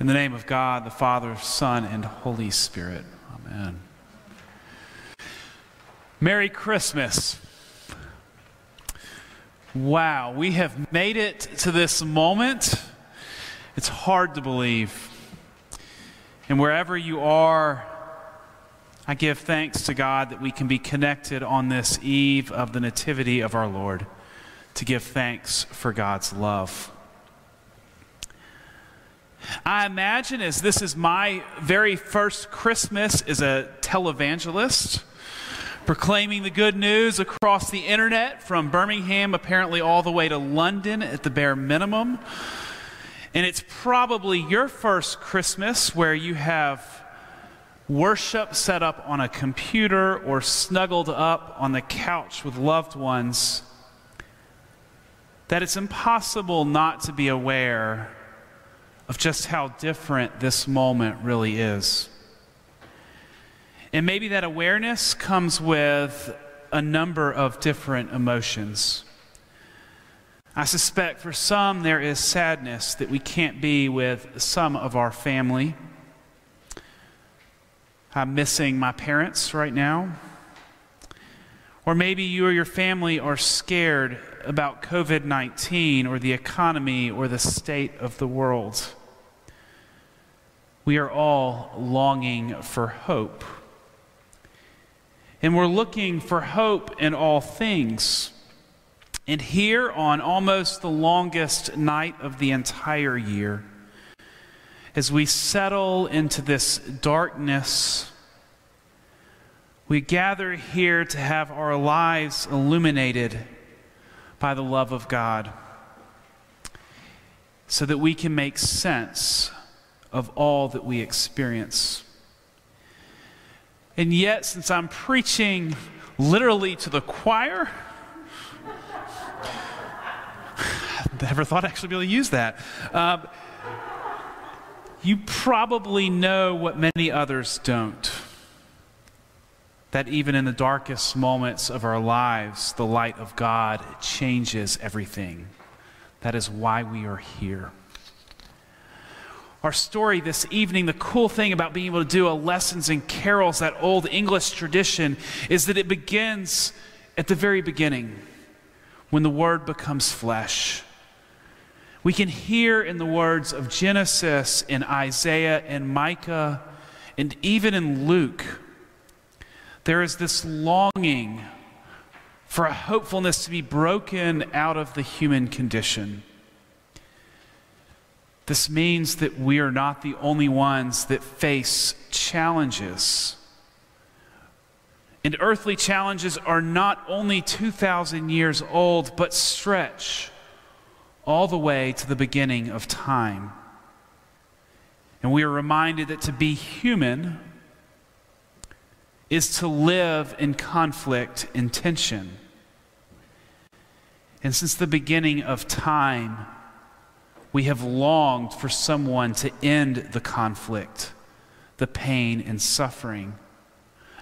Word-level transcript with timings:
In 0.00 0.06
the 0.06 0.14
name 0.14 0.32
of 0.32 0.46
God, 0.46 0.86
the 0.86 0.90
Father, 0.90 1.36
Son, 1.36 1.84
and 1.84 2.06
Holy 2.06 2.48
Spirit. 2.48 3.04
Amen. 3.34 3.80
Merry 6.22 6.48
Christmas. 6.48 7.38
Wow, 9.74 10.32
we 10.32 10.52
have 10.52 10.90
made 10.90 11.18
it 11.18 11.40
to 11.58 11.70
this 11.70 12.02
moment. 12.02 12.82
It's 13.76 13.88
hard 13.88 14.36
to 14.36 14.40
believe. 14.40 15.10
And 16.48 16.58
wherever 16.58 16.96
you 16.96 17.20
are, 17.20 17.86
I 19.06 19.12
give 19.12 19.38
thanks 19.38 19.82
to 19.82 19.92
God 19.92 20.30
that 20.30 20.40
we 20.40 20.50
can 20.50 20.66
be 20.66 20.78
connected 20.78 21.42
on 21.42 21.68
this 21.68 21.98
eve 22.02 22.50
of 22.50 22.72
the 22.72 22.80
Nativity 22.80 23.40
of 23.40 23.54
our 23.54 23.68
Lord 23.68 24.06
to 24.76 24.86
give 24.86 25.02
thanks 25.02 25.64
for 25.64 25.92
God's 25.92 26.32
love. 26.32 26.90
I 29.64 29.86
imagine 29.86 30.40
as 30.40 30.60
this 30.60 30.82
is 30.82 30.96
my 30.96 31.42
very 31.60 31.96
first 31.96 32.50
Christmas 32.50 33.22
as 33.22 33.40
a 33.40 33.68
televangelist, 33.80 35.02
proclaiming 35.86 36.42
the 36.42 36.50
good 36.50 36.76
news 36.76 37.18
across 37.18 37.70
the 37.70 37.80
internet 37.80 38.42
from 38.42 38.70
Birmingham, 38.70 39.34
apparently 39.34 39.80
all 39.80 40.02
the 40.02 40.12
way 40.12 40.28
to 40.28 40.38
London 40.38 41.02
at 41.02 41.22
the 41.22 41.30
bare 41.30 41.56
minimum. 41.56 42.18
And 43.32 43.46
it's 43.46 43.64
probably 43.68 44.40
your 44.40 44.68
first 44.68 45.20
Christmas 45.20 45.94
where 45.94 46.14
you 46.14 46.34
have 46.34 47.04
worship 47.88 48.54
set 48.54 48.82
up 48.82 49.02
on 49.06 49.20
a 49.20 49.28
computer 49.28 50.18
or 50.18 50.40
snuggled 50.40 51.08
up 51.08 51.56
on 51.58 51.72
the 51.72 51.80
couch 51.80 52.44
with 52.44 52.56
loved 52.56 52.94
ones. 52.94 53.62
That 55.48 55.62
it's 55.62 55.76
impossible 55.76 56.64
not 56.64 57.00
to 57.02 57.12
be 57.12 57.26
aware 57.26 58.10
of 59.10 59.18
just 59.18 59.46
how 59.46 59.66
different 59.66 60.38
this 60.38 60.68
moment 60.68 61.16
really 61.24 61.60
is. 61.60 62.08
And 63.92 64.06
maybe 64.06 64.28
that 64.28 64.44
awareness 64.44 65.14
comes 65.14 65.60
with 65.60 66.32
a 66.70 66.80
number 66.80 67.32
of 67.32 67.58
different 67.58 68.12
emotions. 68.12 69.02
I 70.54 70.64
suspect 70.64 71.18
for 71.18 71.32
some 71.32 71.82
there 71.82 72.00
is 72.00 72.20
sadness 72.20 72.94
that 72.94 73.10
we 73.10 73.18
can't 73.18 73.60
be 73.60 73.88
with 73.88 74.40
some 74.40 74.76
of 74.76 74.94
our 74.94 75.10
family. 75.10 75.74
I'm 78.14 78.36
missing 78.36 78.78
my 78.78 78.92
parents 78.92 79.52
right 79.52 79.74
now. 79.74 80.12
Or 81.84 81.96
maybe 81.96 82.22
you 82.22 82.46
or 82.46 82.52
your 82.52 82.64
family 82.64 83.18
are 83.18 83.36
scared 83.36 84.20
about 84.44 84.82
COVID 84.82 85.24
19 85.24 86.06
or 86.06 86.20
the 86.20 86.32
economy 86.32 87.10
or 87.10 87.26
the 87.26 87.40
state 87.40 87.96
of 87.98 88.16
the 88.18 88.28
world. 88.28 88.94
We 90.90 90.98
are 90.98 91.08
all 91.08 91.70
longing 91.78 92.62
for 92.62 92.88
hope. 92.88 93.44
And 95.40 95.56
we're 95.56 95.68
looking 95.68 96.18
for 96.18 96.40
hope 96.40 97.00
in 97.00 97.14
all 97.14 97.40
things. 97.40 98.32
And 99.24 99.40
here, 99.40 99.88
on 99.88 100.20
almost 100.20 100.82
the 100.82 100.90
longest 100.90 101.76
night 101.76 102.16
of 102.20 102.40
the 102.40 102.50
entire 102.50 103.16
year, 103.16 103.62
as 104.96 105.12
we 105.12 105.26
settle 105.26 106.08
into 106.08 106.42
this 106.42 106.78
darkness, 106.78 108.10
we 109.86 110.00
gather 110.00 110.54
here 110.54 111.04
to 111.04 111.18
have 111.18 111.52
our 111.52 111.76
lives 111.76 112.48
illuminated 112.50 113.38
by 114.40 114.54
the 114.54 114.64
love 114.64 114.90
of 114.90 115.06
God 115.06 115.52
so 117.68 117.86
that 117.86 117.98
we 117.98 118.12
can 118.12 118.34
make 118.34 118.58
sense 118.58 119.52
of 120.12 120.30
all 120.30 120.68
that 120.68 120.84
we 120.84 121.00
experience. 121.00 122.04
And 123.96 124.12
yet, 124.12 124.44
since 124.44 124.70
I'm 124.70 124.88
preaching 124.88 125.76
literally 126.18 126.76
to 126.76 126.90
the 126.90 127.00
choir, 127.00 127.68
I 130.56 131.06
never 131.22 131.44
thought 131.44 131.64
I'd 131.64 131.68
actually 131.70 131.88
be 131.88 131.94
able 131.96 132.04
to 132.04 132.10
use 132.10 132.30
that. 132.30 132.58
Um, 132.92 133.28
you 135.02 135.18
probably 135.18 136.10
know 136.10 136.54
what 136.54 136.78
many 136.78 137.10
others 137.10 137.58
don't. 137.62 138.10
That 139.92 140.08
even 140.08 140.34
in 140.34 140.44
the 140.44 140.52
darkest 140.52 141.16
moments 141.16 141.68
of 141.68 141.84
our 141.84 141.98
lives, 141.98 142.74
the 142.74 142.86
light 142.86 143.18
of 143.18 143.34
God 143.34 143.84
changes 144.00 144.78
everything. 144.80 145.48
That 146.20 146.34
is 146.34 146.48
why 146.48 146.82
we 146.82 147.06
are 147.06 147.16
here 147.16 147.72
our 149.62 149.72
story 149.72 150.20
this 150.20 150.46
evening, 150.50 150.86
the 150.86 150.94
cool 150.94 151.28
thing 151.28 151.52
about 151.52 151.74
being 151.74 151.86
able 151.86 152.02
to 152.02 152.08
do 152.08 152.28
a 152.28 152.30
lessons 152.30 152.88
and 152.88 153.06
carols, 153.06 153.58
that 153.58 153.74
old 153.80 154.08
English 154.10 154.50
tradition, 154.52 155.18
is 155.50 155.66
that 155.66 155.76
it 155.76 155.86
begins 155.86 156.72
at 157.18 157.26
the 157.26 157.34
very 157.34 157.60
beginning 157.60 158.18
when 159.10 159.22
the 159.22 159.30
Word 159.30 159.66
becomes 159.66 160.10
flesh. 160.10 160.82
We 162.02 162.14
can 162.14 162.28
hear 162.28 162.82
in 162.82 162.96
the 162.96 163.04
words 163.04 163.52
of 163.52 163.68
Genesis, 163.68 164.62
in 164.62 164.82
Isaiah, 164.82 165.62
in 165.66 165.88
Micah, 165.88 166.62
and 167.18 167.36
even 167.42 167.74
in 167.74 168.06
Luke, 168.06 168.42
there 169.84 170.02
is 170.02 170.16
this 170.16 170.42
longing 170.42 171.42
for 172.46 172.64
a 172.64 172.72
hopefulness 172.72 173.44
to 173.44 173.50
be 173.50 173.60
broken 173.60 174.44
out 174.54 174.78
of 174.78 174.94
the 174.94 175.02
human 175.02 175.48
condition. 175.48 176.22
This 178.50 178.68
means 178.68 179.14
that 179.18 179.38
we 179.38 179.60
are 179.60 179.70
not 179.70 180.02
the 180.02 180.16
only 180.20 180.48
ones 180.48 181.04
that 181.04 181.22
face 181.22 181.94
challenges. 182.10 183.36
And 185.22 185.36
earthly 185.38 185.76
challenges 185.76 186.36
are 186.36 186.60
not 186.60 187.00
only 187.06 187.42
2,000 187.42 188.28
years 188.28 188.60
old, 188.72 189.14
but 189.14 189.32
stretch 189.32 190.32
all 191.24 191.46
the 191.46 191.56
way 191.56 191.92
to 191.92 192.08
the 192.08 192.16
beginning 192.16 192.70
of 192.70 192.88
time. 192.88 193.52
And 195.22 195.30
we 195.30 195.44
are 195.44 195.48
reminded 195.48 196.08
that 196.08 196.22
to 196.22 196.32
be 196.32 196.54
human 196.54 197.38
is 199.28 199.58
to 199.60 199.68
live 199.68 200.34
in 200.40 200.54
conflict 200.54 201.46
and 201.54 201.72
tension. 201.72 202.32
And 204.42 204.52
since 204.56 204.74
the 204.74 204.88
beginning 204.88 205.40
of 205.40 205.68
time, 205.68 206.48
we 207.52 207.64
have 207.64 207.82
longed 207.82 208.54
for 208.54 208.68
someone 208.68 209.34
to 209.34 209.50
end 209.62 209.96
the 210.12 210.20
conflict, 210.20 211.12
the 211.78 211.86
pain, 211.86 212.40
and 212.40 212.60
suffering. 212.60 213.34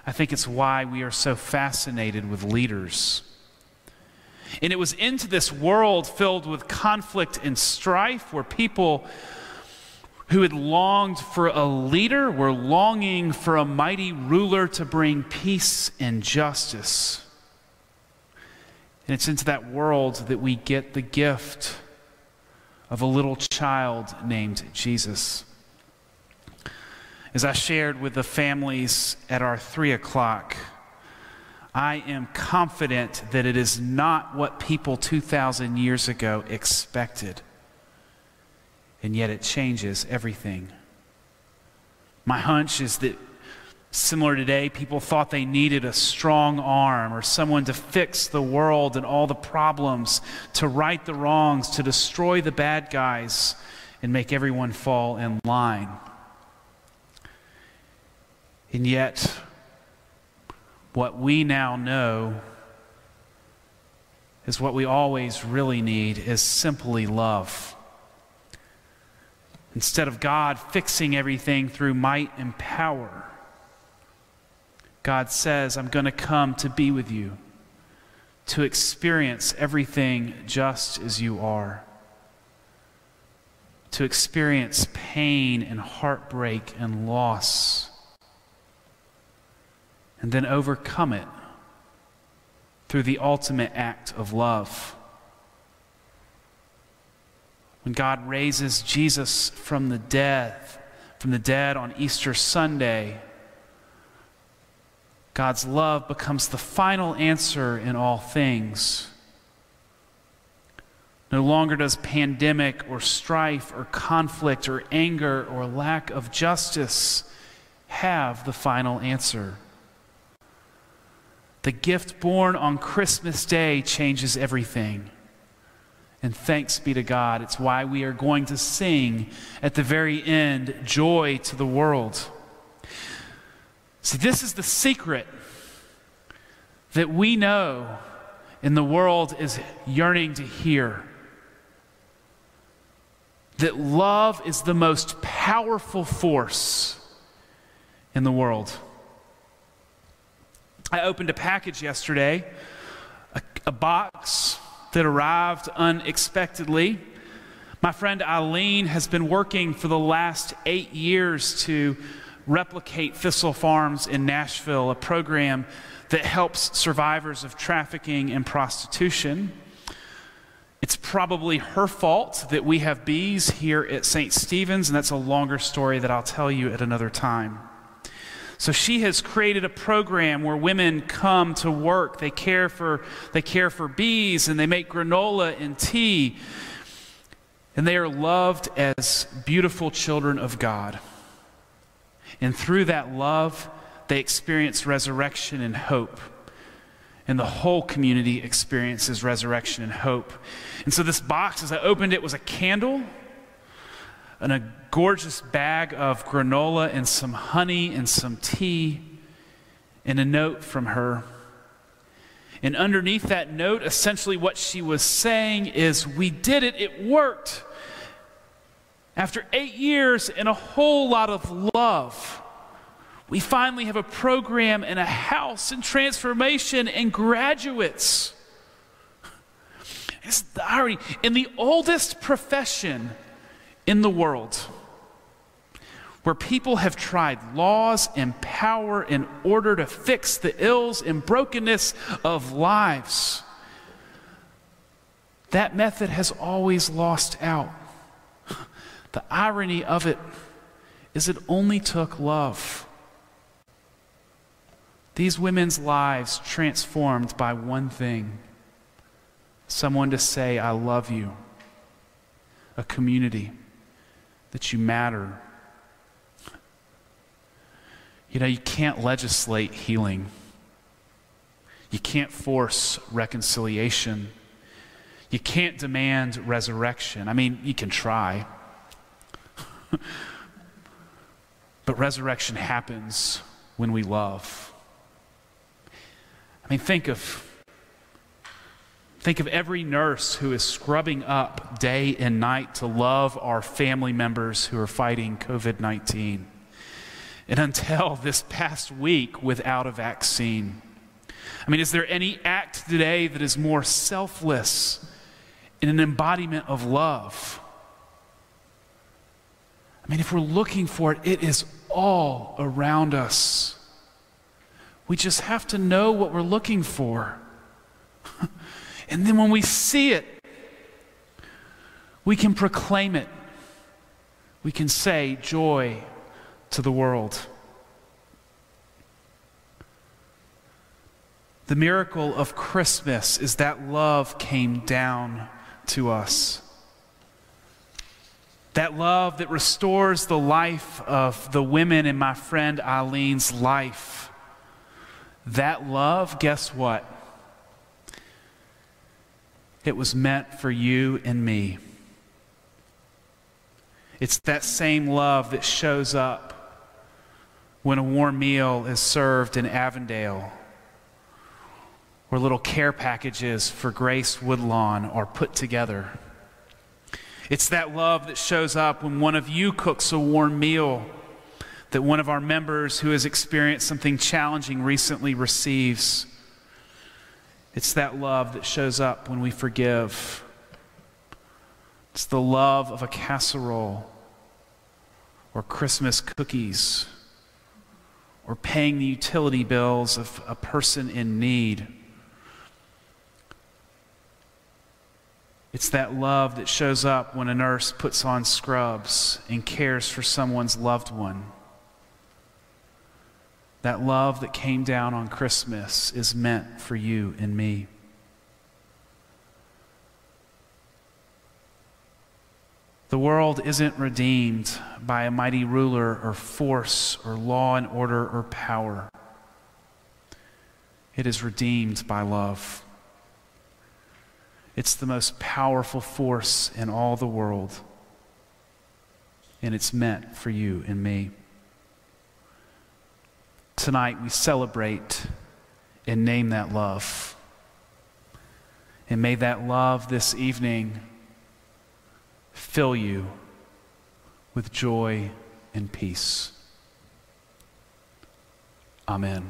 I 0.05 0.11
think 0.11 0.33
it's 0.33 0.47
why 0.47 0.85
we 0.85 1.03
are 1.03 1.11
so 1.11 1.35
fascinated 1.35 2.29
with 2.29 2.43
leaders. 2.43 3.21
And 4.61 4.73
it 4.73 4.77
was 4.77 4.93
into 4.93 5.27
this 5.27 5.51
world 5.51 6.07
filled 6.07 6.47
with 6.47 6.67
conflict 6.67 7.39
and 7.43 7.57
strife 7.57 8.33
where 8.33 8.43
people 8.43 9.05
who 10.29 10.41
had 10.41 10.53
longed 10.53 11.19
for 11.19 11.47
a 11.47 11.65
leader 11.65 12.31
were 12.31 12.51
longing 12.51 13.31
for 13.31 13.57
a 13.57 13.65
mighty 13.65 14.11
ruler 14.11 14.67
to 14.67 14.85
bring 14.85 15.23
peace 15.23 15.91
and 15.99 16.23
justice. 16.23 17.25
And 19.07 19.13
it's 19.13 19.27
into 19.27 19.45
that 19.45 19.69
world 19.69 20.15
that 20.27 20.39
we 20.39 20.55
get 20.55 20.93
the 20.93 21.01
gift 21.01 21.75
of 22.89 23.01
a 23.01 23.05
little 23.05 23.35
child 23.35 24.15
named 24.25 24.63
Jesus. 24.73 25.45
As 27.33 27.45
I 27.45 27.53
shared 27.53 28.01
with 28.01 28.15
the 28.15 28.23
families 28.23 29.15
at 29.29 29.41
our 29.41 29.57
three 29.57 29.91
o'clock, 29.91 30.57
I 31.73 32.03
am 32.07 32.27
confident 32.33 33.23
that 33.31 33.45
it 33.45 33.55
is 33.55 33.79
not 33.79 34.35
what 34.35 34.59
people 34.59 34.97
2,000 34.97 35.77
years 35.77 36.07
ago 36.07 36.43
expected. 36.49 37.41
And 39.03 39.15
yet 39.15 39.29
it 39.29 39.41
changes 39.43 40.05
everything. 40.09 40.69
My 42.25 42.39
hunch 42.39 42.81
is 42.81 42.97
that 42.99 43.17
Similar 43.91 44.35
today, 44.35 44.69
people 44.69 44.99
thought 44.99 45.31
they 45.31 45.45
needed 45.45 45.83
a 45.83 45.93
strong 45.93 46.59
arm 46.59 47.11
or 47.11 47.23
someone 47.23 47.65
to 47.65 47.73
fix 47.73 48.27
the 48.27 48.41
world 48.41 48.95
and 48.95 49.05
all 49.05 49.25
the 49.25 49.33
problems, 49.33 50.21
to 50.53 50.67
right 50.67 51.03
the 51.05 51.15
wrongs, 51.15 51.71
to 51.71 51.83
destroy 51.83 52.39
the 52.39 52.51
bad 52.51 52.91
guys, 52.91 53.55
and 54.03 54.13
make 54.13 54.31
everyone 54.31 54.73
fall 54.73 55.17
in 55.17 55.39
line. 55.43 55.89
And 58.71 58.85
yet, 58.85 59.33
what 60.93 61.17
we 61.17 61.43
now 61.43 61.75
know 61.75 62.39
is 64.45 64.61
what 64.61 64.75
we 64.75 64.85
always 64.85 65.43
really 65.43 65.81
need 65.81 66.19
is 66.19 66.43
simply 66.43 67.07
love. 67.07 67.75
Instead 69.73 70.07
of 70.07 70.19
God 70.19 70.59
fixing 70.59 71.15
everything 71.15 71.69
through 71.69 71.95
might 71.95 72.31
and 72.37 72.55
power, 72.57 73.25
God 75.09 75.31
says, 75.31 75.75
I'm 75.75 75.87
going 75.87 76.05
to 76.05 76.11
come 76.11 76.53
to 76.53 76.69
be 76.69 76.91
with 76.91 77.09
you, 77.09 77.35
to 78.45 78.61
experience 78.61 79.55
everything 79.57 80.35
just 80.45 81.01
as 81.01 81.19
you 81.19 81.39
are. 81.39 81.83
to 83.91 84.03
experience 84.03 84.87
pain 84.93 85.63
and 85.63 85.79
heartbreak 85.79 86.75
and 86.79 87.07
loss, 87.07 87.89
and 90.21 90.31
then 90.31 90.45
overcome 90.45 91.13
it 91.13 91.27
through 92.87 93.03
the 93.03 93.19
ultimate 93.19 93.71
act 93.73 94.13
of 94.15 94.33
love. 94.33 94.95
When 97.83 97.93
God 97.93 98.27
raises 98.27 98.81
Jesus 98.81 99.49
from 99.49 99.89
the 99.89 99.97
dead, 99.97 100.55
from 101.19 101.31
the 101.31 101.39
dead 101.39 101.77
on 101.77 101.93
Easter 101.97 102.33
Sunday, 102.33 103.19
God's 105.39 105.65
love 105.65 106.09
becomes 106.09 106.49
the 106.49 106.57
final 106.57 107.15
answer 107.15 107.77
in 107.77 107.95
all 107.95 108.17
things. 108.17 109.07
No 111.31 111.45
longer 111.45 111.77
does 111.77 111.95
pandemic 111.95 112.83
or 112.89 112.99
strife 112.99 113.73
or 113.73 113.85
conflict 113.85 114.67
or 114.67 114.83
anger 114.91 115.47
or 115.49 115.65
lack 115.65 116.09
of 116.09 116.29
justice 116.29 117.23
have 117.87 118.43
the 118.43 118.51
final 118.51 118.99
answer. 118.99 119.55
The 121.61 121.71
gift 121.71 122.19
born 122.19 122.57
on 122.57 122.77
Christmas 122.77 123.45
Day 123.45 123.81
changes 123.81 124.35
everything. 124.35 125.09
And 126.21 126.35
thanks 126.35 126.79
be 126.79 126.93
to 126.95 127.03
God. 127.03 127.41
It's 127.41 127.57
why 127.57 127.85
we 127.85 128.03
are 128.03 128.11
going 128.11 128.43
to 128.47 128.57
sing 128.57 129.29
at 129.61 129.75
the 129.75 129.83
very 129.83 130.21
end 130.21 130.75
joy 130.83 131.37
to 131.43 131.55
the 131.55 131.65
world. 131.65 132.29
See, 134.01 134.17
this 134.17 134.43
is 134.43 134.53
the 134.53 134.63
secret 134.63 135.27
that 136.93 137.09
we 137.09 137.35
know 137.35 137.97
and 138.61 138.75
the 138.75 138.83
world 138.83 139.35
is 139.39 139.59
yearning 139.87 140.33
to 140.35 140.43
hear. 140.43 141.03
That 143.57 143.77
love 143.77 144.41
is 144.45 144.61
the 144.61 144.73
most 144.73 145.21
powerful 145.21 146.03
force 146.03 146.99
in 148.15 148.23
the 148.23 148.31
world. 148.31 148.71
I 150.91 151.01
opened 151.01 151.29
a 151.29 151.33
package 151.33 151.81
yesterday, 151.81 152.45
a, 153.35 153.41
a 153.67 153.71
box 153.71 154.57
that 154.93 155.05
arrived 155.05 155.69
unexpectedly. 155.75 156.99
My 157.81 157.91
friend 157.91 158.21
Eileen 158.23 158.87
has 158.87 159.07
been 159.07 159.29
working 159.29 159.73
for 159.73 159.87
the 159.87 159.99
last 159.99 160.53
eight 160.65 160.93
years 160.93 161.61
to 161.63 161.95
replicate 162.49 163.15
Thistle 163.15 163.53
Farms 163.53 164.07
in 164.07 164.25
Nashville, 164.25 164.89
a 164.89 164.95
program 164.95 165.65
that 166.09 166.25
helps 166.25 166.75
survivors 166.77 167.43
of 167.43 167.55
trafficking 167.55 168.31
and 168.31 168.45
prostitution. 168.45 169.51
It's 170.81 170.95
probably 170.95 171.59
her 171.59 171.87
fault 171.87 172.47
that 172.49 172.65
we 172.65 172.79
have 172.79 173.05
bees 173.05 173.51
here 173.51 173.83
at 173.83 174.03
St. 174.03 174.33
Stephen's, 174.33 174.89
and 174.89 174.95
that's 174.95 175.11
a 175.11 175.15
longer 175.15 175.59
story 175.59 175.99
that 175.99 176.09
I'll 176.09 176.23
tell 176.23 176.51
you 176.51 176.73
at 176.73 176.81
another 176.81 177.09
time. 177.09 177.59
So 178.57 178.71
she 178.71 179.01
has 179.01 179.21
created 179.21 179.63
a 179.63 179.69
program 179.69 180.43
where 180.43 180.57
women 180.57 181.01
come 181.01 181.53
to 181.55 181.71
work. 181.71 182.19
They 182.19 182.31
care 182.31 182.67
for, 182.67 183.05
they 183.31 183.41
care 183.41 183.69
for 183.69 183.87
bees 183.87 184.49
and 184.49 184.59
they 184.59 184.65
make 184.65 184.89
granola 184.89 185.55
and 185.61 185.77
tea. 185.77 186.37
And 187.77 187.87
they 187.87 187.95
are 187.95 188.09
loved 188.09 188.67
as 188.75 189.27
beautiful 189.45 189.91
children 189.91 190.39
of 190.39 190.59
God. 190.59 190.99
And 192.41 192.55
through 192.55 192.85
that 192.85 193.13
love, 193.13 193.69
they 194.07 194.19
experience 194.19 194.85
resurrection 194.85 195.61
and 195.61 195.75
hope. 195.75 196.19
And 197.27 197.39
the 197.39 197.45
whole 197.45 197.83
community 197.83 198.41
experiences 198.41 199.23
resurrection 199.23 199.83
and 199.83 199.93
hope. 199.93 200.33
And 200.83 200.93
so, 200.93 201.03
this 201.03 201.21
box, 201.21 201.61
as 201.61 201.71
I 201.71 201.79
opened 201.79 202.11
it, 202.13 202.23
was 202.23 202.33
a 202.33 202.39
candle 202.39 203.03
and 204.39 204.51
a 204.51 204.63
gorgeous 204.89 205.41
bag 205.41 205.93
of 205.93 206.25
granola 206.25 206.91
and 206.91 207.07
some 207.07 207.33
honey 207.33 207.93
and 207.93 208.09
some 208.09 208.37
tea 208.37 209.01
and 210.05 210.19
a 210.19 210.25
note 210.25 210.63
from 210.63 210.87
her. 210.87 211.23
And 212.61 212.75
underneath 212.75 213.23
that 213.23 213.53
note, 213.53 213.83
essentially 213.83 214.35
what 214.35 214.57
she 214.57 214.81
was 214.81 215.01
saying 215.01 215.67
is, 215.67 216.07
We 216.07 216.29
did 216.29 216.63
it, 216.63 216.75
it 216.75 217.03
worked. 217.03 217.63
After 219.19 219.45
eight 219.51 219.73
years 219.73 220.29
and 220.29 220.47
a 220.47 220.53
whole 220.53 221.09
lot 221.09 221.29
of 221.29 221.51
love, 221.75 222.41
we 223.27 223.41
finally 223.41 223.83
have 223.83 223.97
a 223.97 224.03
program 224.03 224.81
and 224.81 224.97
a 224.97 225.03
house 225.03 225.73
and 225.73 225.83
transformation 225.83 226.87
and 226.87 227.11
graduates. 227.11 228.33
It's 230.23 230.41
the 230.41 230.63
irony. 230.69 230.99
In 231.23 231.33
the 231.33 231.47
oldest 231.57 232.21
profession 232.21 233.11
in 233.87 234.01
the 234.01 234.09
world 234.09 234.55
where 236.23 236.35
people 236.35 236.77
have 236.77 236.95
tried 236.95 237.55
laws 237.55 238.09
and 238.15 238.39
power 238.41 239.01
in 239.01 239.27
order 239.43 239.75
to 239.75 239.85
fix 239.85 240.37
the 240.37 240.53
ills 240.63 241.01
and 241.01 241.25
brokenness 241.25 241.93
of 242.23 242.51
lives. 242.51 243.41
That 245.51 245.75
method 245.75 246.09
has 246.09 246.31
always 246.31 246.89
lost 246.89 247.41
out. 247.41 247.71
The 249.11 249.23
irony 249.29 249.83
of 249.83 250.05
it 250.05 250.17
is 251.13 251.27
it 251.27 251.37
only 251.47 251.79
took 251.79 252.19
love. 252.19 252.85
These 255.15 255.39
women's 255.39 255.79
lives 255.79 256.39
transformed 256.45 257.35
by 257.35 257.53
one 257.53 257.89
thing 257.89 258.39
someone 259.67 260.09
to 260.11 260.17
say, 260.17 260.57
I 260.59 260.71
love 260.71 261.11
you, 261.11 261.35
a 262.77 262.83
community 262.83 263.51
that 264.51 264.73
you 264.73 264.79
matter. 264.79 265.39
You 268.31 268.39
know, 268.39 268.45
you 268.45 268.57
can't 268.57 269.03
legislate 269.03 269.73
healing. 269.73 270.27
You 271.91 271.99
can't 271.99 272.31
force 272.31 272.99
reconciliation. 273.11 274.29
You 275.31 275.39
can't 275.39 275.77
demand 275.77 276.37
resurrection. 276.47 277.27
I 277.27 277.33
mean, 277.33 277.59
you 277.63 277.73
can 277.73 277.89
try. 277.89 278.45
but 281.85 281.97
resurrection 281.97 282.55
happens 282.55 283.41
when 283.77 283.91
we 283.91 284.03
love. 284.03 284.73
I 285.89 286.69
mean, 286.69 286.79
think 286.79 287.07
of 287.07 287.45
Think 289.19 289.41
of 289.41 289.47
every 289.47 289.83
nurse 289.83 290.35
who 290.35 290.53
is 290.53 290.63
scrubbing 290.63 291.23
up 291.23 291.77
day 291.77 292.15
and 292.17 292.39
night 292.39 292.75
to 292.75 292.85
love 292.85 293.37
our 293.41 293.61
family 293.61 294.13
members 294.13 294.67
who 294.67 294.79
are 294.79 294.87
fighting 294.87 295.35
COVID 295.37 295.81
19. 295.81 296.47
And 297.49 297.59
until 297.59 298.15
this 298.23 298.45
past 298.47 298.91
week 298.91 299.43
without 299.43 299.85
a 299.85 299.91
vaccine. 299.91 300.81
I 301.67 301.69
mean, 301.69 301.81
is 301.81 301.91
there 301.91 302.07
any 302.07 302.39
act 302.45 302.89
today 302.89 303.27
that 303.27 303.41
is 303.41 303.57
more 303.57 303.83
selfless 303.83 305.05
in 305.81 305.89
an 305.89 305.99
embodiment 305.99 306.69
of 306.69 306.85
love? 306.85 307.59
I 310.09 310.11
mean, 310.11 310.19
if 310.21 310.33
we're 310.33 310.39
looking 310.39 310.87
for 310.87 311.11
it, 311.11 311.19
it 311.23 311.43
is 311.43 311.65
all 311.87 312.55
around 312.57 313.13
us. 313.13 313.77
We 315.07 315.15
just 315.15 315.41
have 315.41 315.67
to 315.67 315.77
know 315.77 316.11
what 316.11 316.33
we're 316.33 316.41
looking 316.41 316.81
for. 316.81 317.37
And 319.09 319.25
then 319.25 319.37
when 319.37 319.49
we 319.49 319.61
see 319.61 320.13
it, 320.13 320.25
we 322.23 322.35
can 322.35 322.53
proclaim 322.53 323.15
it. 323.15 323.27
We 324.61 324.71
can 324.71 324.87
say 324.87 325.37
joy 325.41 326.03
to 326.69 326.81
the 326.81 326.91
world. 326.91 327.47
The 331.65 331.75
miracle 331.75 332.35
of 332.35 332.55
Christmas 332.55 333.39
is 333.39 333.55
that 333.55 333.87
love 333.87 334.37
came 334.37 334.81
down 334.85 335.47
to 335.87 336.11
us. 336.11 336.61
That 338.73 338.97
love 338.97 339.39
that 339.39 339.49
restores 339.49 340.27
the 340.27 340.37
life 340.37 341.01
of 341.01 341.51
the 341.51 341.63
women 341.63 342.05
in 342.05 342.17
my 342.17 342.33
friend 342.33 342.79
Eileen's 342.79 343.51
life. 343.51 344.29
That 345.45 345.87
love, 345.87 346.39
guess 346.39 346.73
what? 346.73 347.05
It 349.83 349.95
was 349.95 350.13
meant 350.13 350.53
for 350.59 350.69
you 350.69 351.19
and 351.23 351.43
me. 351.43 351.79
It's 354.19 354.37
that 354.39 354.63
same 354.63 355.07
love 355.07 355.51
that 355.51 355.63
shows 355.63 356.13
up 356.13 356.53
when 357.81 357.97
a 357.97 358.03
warm 358.03 358.37
meal 358.37 358.85
is 358.85 358.99
served 358.99 359.55
in 359.55 359.65
Avondale, 359.65 360.51
or 362.29 362.37
little 362.37 362.59
care 362.59 362.91
packages 362.91 363.69
for 363.69 363.89
Grace 363.89 364.41
Woodlawn 364.41 365.05
are 365.05 365.25
put 365.25 365.55
together. 365.55 366.19
It's 367.49 367.69
that 367.69 367.95
love 367.95 368.27
that 368.27 368.37
shows 368.37 368.75
up 368.75 369.03
when 369.03 369.19
one 369.19 369.33
of 369.33 369.49
you 369.49 369.73
cooks 369.73 370.11
a 370.11 370.19
warm 370.19 370.59
meal 370.59 371.03
that 371.89 372.03
one 372.03 372.19
of 372.19 372.29
our 372.29 372.39
members 372.39 372.99
who 372.99 373.09
has 373.09 373.25
experienced 373.25 373.87
something 373.87 374.19
challenging 374.19 374.83
recently 374.83 375.33
receives. 375.33 376.27
It's 377.73 377.93
that 377.93 378.19
love 378.19 378.53
that 378.53 378.65
shows 378.65 378.99
up 378.99 379.27
when 379.27 379.41
we 379.41 379.49
forgive. 379.49 380.43
It's 382.13 382.25
the 382.25 382.39
love 382.39 382.91
of 382.91 383.01
a 383.01 383.07
casserole 383.07 384.11
or 385.55 385.63
Christmas 385.63 386.21
cookies 386.21 387.07
or 388.45 388.55
paying 388.55 388.99
the 388.99 389.05
utility 389.05 389.63
bills 389.63 390.17
of 390.19 390.41
a 390.47 390.55
person 390.55 391.09
in 391.09 391.39
need. 391.39 391.87
It's 395.71 395.89
that 395.89 396.13
love 396.13 396.55
that 396.55 396.67
shows 396.67 397.05
up 397.05 397.35
when 397.35 397.47
a 397.47 397.53
nurse 397.53 397.91
puts 397.91 398.25
on 398.25 398.43
scrubs 398.43 399.39
and 399.47 399.65
cares 399.65 400.09
for 400.09 400.23
someone's 400.23 400.77
loved 400.77 401.11
one. 401.11 401.45
That 403.83 404.01
love 404.01 404.41
that 404.41 404.51
came 404.51 404.83
down 404.83 405.13
on 405.13 405.27
Christmas 405.27 406.11
is 406.11 406.33
meant 406.33 406.81
for 406.81 406.95
you 406.95 407.35
and 407.39 407.55
me. 407.55 407.87
The 413.09 413.19
world 413.19 413.61
isn't 413.65 413.97
redeemed 413.97 414.77
by 415.01 415.23
a 415.23 415.31
mighty 415.31 415.63
ruler 415.63 416.19
or 416.21 416.33
force 416.33 417.17
or 417.25 417.35
law 417.35 417.75
and 417.75 417.87
order 417.87 418.27
or 418.27 418.43
power. 418.43 419.09
It 421.15 421.25
is 421.25 421.43
redeemed 421.43 422.05
by 422.07 422.21
love. 422.21 422.83
It's 424.79 424.95
the 424.95 425.05
most 425.05 425.39
powerful 425.39 425.99
force 425.99 426.71
in 426.73 426.89
all 426.89 427.17
the 427.17 427.27
world, 427.27 427.81
and 429.61 429.75
it's 429.75 429.91
meant 429.91 430.37
for 430.37 430.49
you 430.49 430.85
and 430.87 431.03
me. 431.03 431.31
Tonight 433.75 434.21
we 434.23 434.29
celebrate 434.29 435.25
and 436.07 436.23
name 436.23 436.51
that 436.51 436.71
love. 436.71 437.35
And 439.09 439.21
may 439.21 439.35
that 439.35 439.67
love 439.67 440.07
this 440.07 440.33
evening 440.33 441.01
fill 442.53 442.95
you 442.95 443.25
with 444.53 444.71
joy 444.71 445.29
and 445.73 445.91
peace. 445.91 446.53
Amen. 449.09 449.49